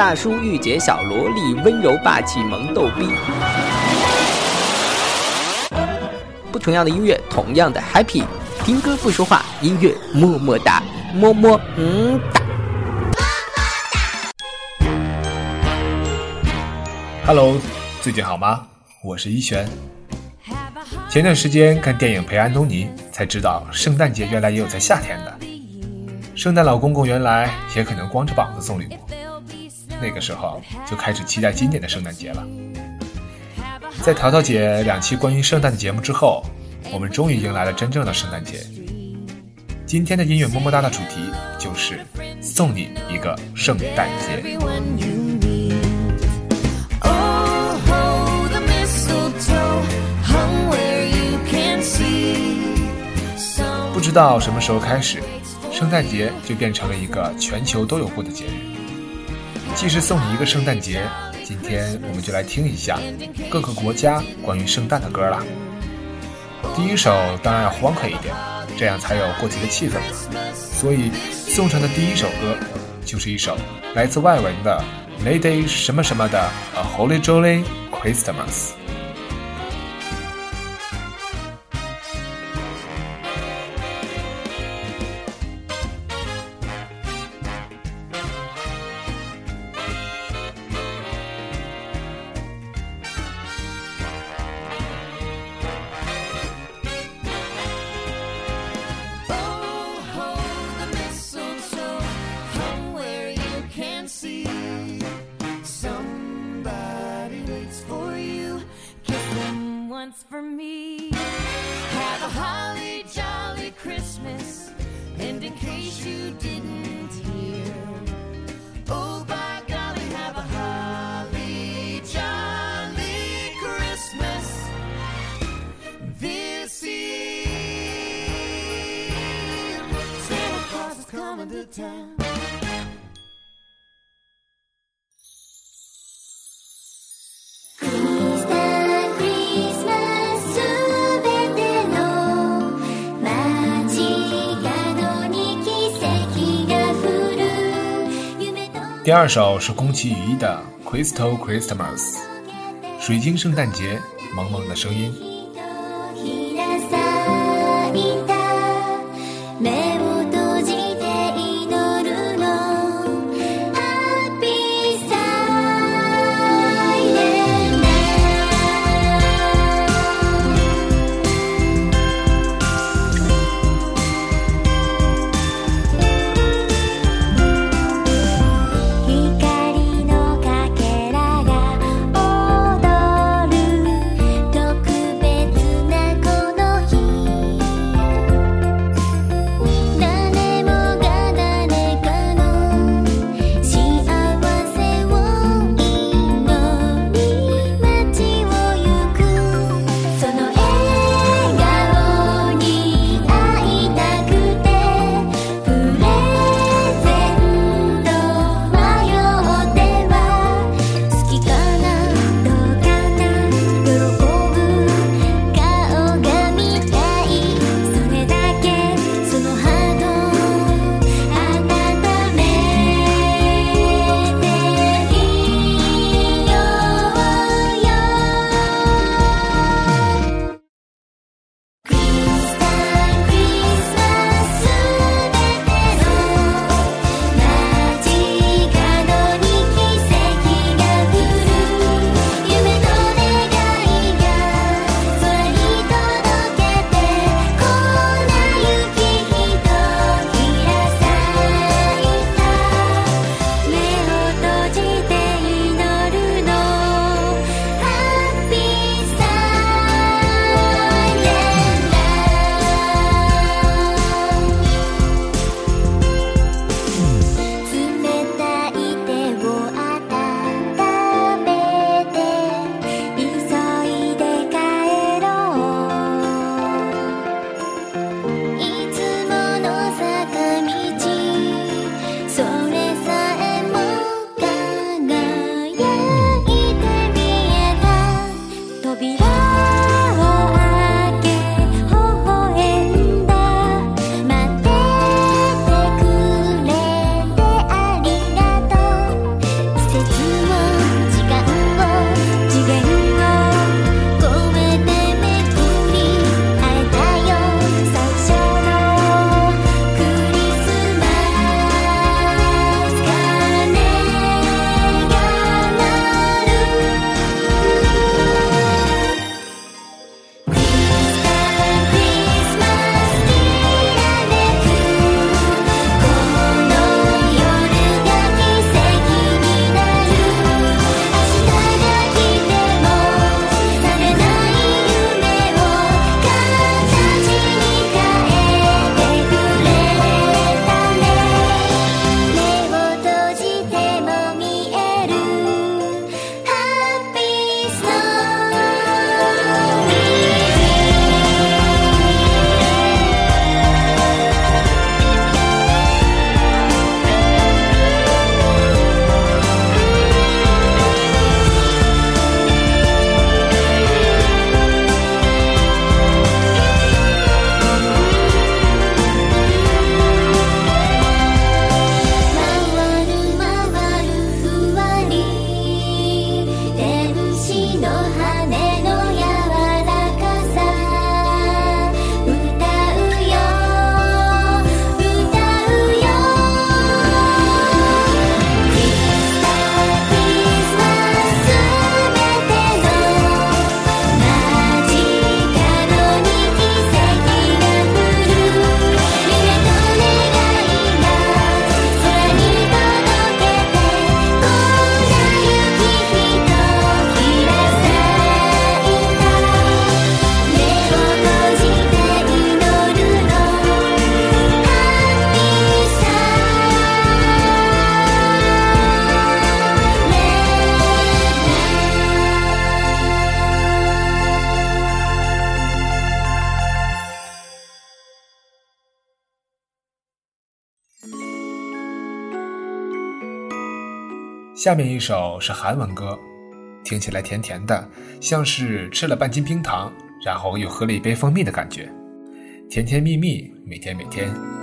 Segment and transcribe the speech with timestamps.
[0.00, 3.06] 大叔御姐小萝莉，温柔霸气萌逗逼。
[6.50, 8.24] 不同样的音乐，同样的 happy。
[8.64, 10.82] 听歌不说话，音乐么么哒，
[11.12, 12.40] 么么嗯哒。
[17.26, 17.58] Hello，
[18.00, 18.68] 最近好吗？
[19.04, 19.68] 我是一璇。
[21.10, 25.38] 前段时间看电影《陪安东尼》，才知道圣诞节原来也有在夏天的。
[26.34, 29.09] 圣诞老公公原来也可能光着膀子送礼物。
[30.00, 32.46] 那个时候就开始期待今年的圣诞节了。
[34.02, 36.42] 在淘淘姐两期关于圣诞的节目之后，
[36.92, 38.60] 我们终于迎来了真正的圣诞节。
[39.86, 41.20] 今天的音乐么么哒的主题
[41.58, 42.00] 就是
[42.40, 44.58] 送你一个圣诞节。
[53.92, 55.22] 不知道什么时候开始，
[55.70, 58.79] 圣诞节就变成了一个全球都有过的节日。
[59.74, 61.02] 既是送你一个圣诞节，
[61.42, 62.98] 今天我们就来听一下
[63.48, 65.42] 各个国家关于圣诞的歌啦。
[66.76, 67.10] 第一首
[67.42, 68.34] 当然要欢快一点，
[68.76, 70.54] 这样才有过节的气氛嘛。
[70.54, 72.56] 所以送上的第一首歌
[73.04, 73.56] 就是一首
[73.94, 74.82] 来自外文的
[75.26, 76.38] 《Lady 什么什么的
[76.74, 78.74] A Holy Jolly Christmas》。
[149.02, 151.98] 第二首是宫崎羽衣的《Crystal Christmas》，
[153.00, 154.00] 水晶圣诞节，
[154.36, 155.29] 萌萌的声音。
[434.62, 436.18] 下面一首是韩文歌
[436.84, 437.88] 听起来甜甜的
[438.20, 439.90] 像是吃了半斤冰糖
[440.22, 441.90] 然后又喝了一杯蜂蜜的感觉。
[442.68, 444.59] 甜甜蜜蜜每天每天。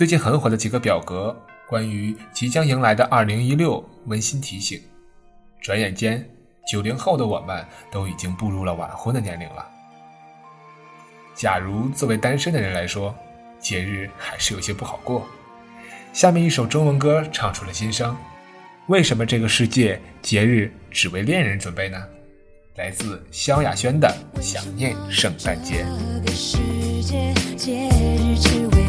[0.00, 1.38] 最近很火的几个表格
[1.68, 4.80] 关于即将迎来的二零一六温馨提醒。
[5.60, 6.26] 转眼间
[6.66, 9.68] 九零后的我们都已经步入了晚婚的年龄了。
[11.34, 13.14] 假如作为单身的人来说
[13.58, 15.28] 节日还是有些不好过。
[16.14, 18.16] 下面一首中文歌唱出了心声。
[18.86, 22.02] 为什么这个世界节日只为恋人准备呢？
[22.76, 25.84] 来自萧亚轩的想念圣诞节。
[26.24, 26.56] 这个世
[27.02, 28.79] 界节日只为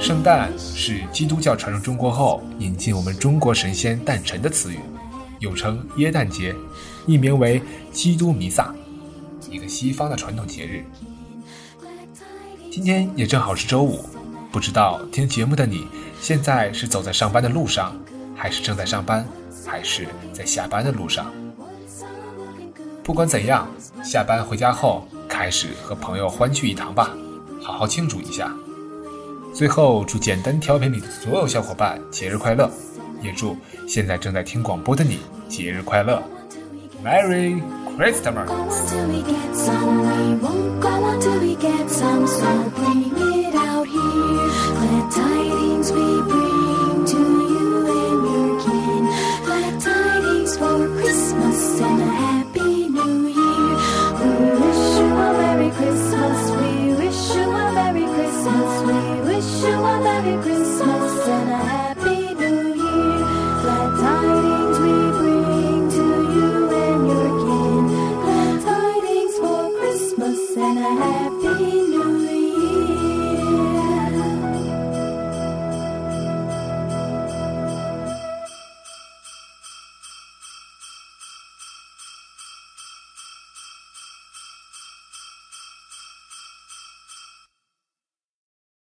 [0.00, 4.78] 圣诞是基督教传入中国后引进我们中国神仙诞辰的词语，
[5.40, 6.54] 又称耶诞节，
[7.06, 7.60] 译名为
[7.92, 8.72] 基督弥撒，
[9.50, 10.84] 一个西方的传统节日。
[12.70, 14.04] 今天也正好是周五，
[14.52, 15.88] 不知道听节目的你
[16.20, 17.96] 现在是走在上班的路上，
[18.36, 19.26] 还是正在上班，
[19.66, 21.32] 还是在下班的路上？
[23.02, 23.68] 不管怎样，
[24.04, 27.10] 下班回家后开始和朋友欢聚一堂吧，
[27.66, 28.54] 好好庆祝一下。
[29.52, 32.70] 最后，祝简单调频里的所有小伙伴节日快乐，
[33.20, 33.56] 也祝
[33.88, 36.22] 现在正在听广播的你节日快乐
[37.04, 37.60] ，Merry
[37.98, 39.98] Christmas！Go until we get some.
[40.04, 42.24] We won't go until we get some.
[42.28, 44.46] So bring it out here.
[44.78, 49.08] Glad tidings we bring to you and your kin.
[49.44, 53.76] Glad tidings for Christmas and a happy new year.
[54.22, 56.15] We wish you a Merry Christmas.
[59.62, 59.86] you.
[59.86, 60.75] a very green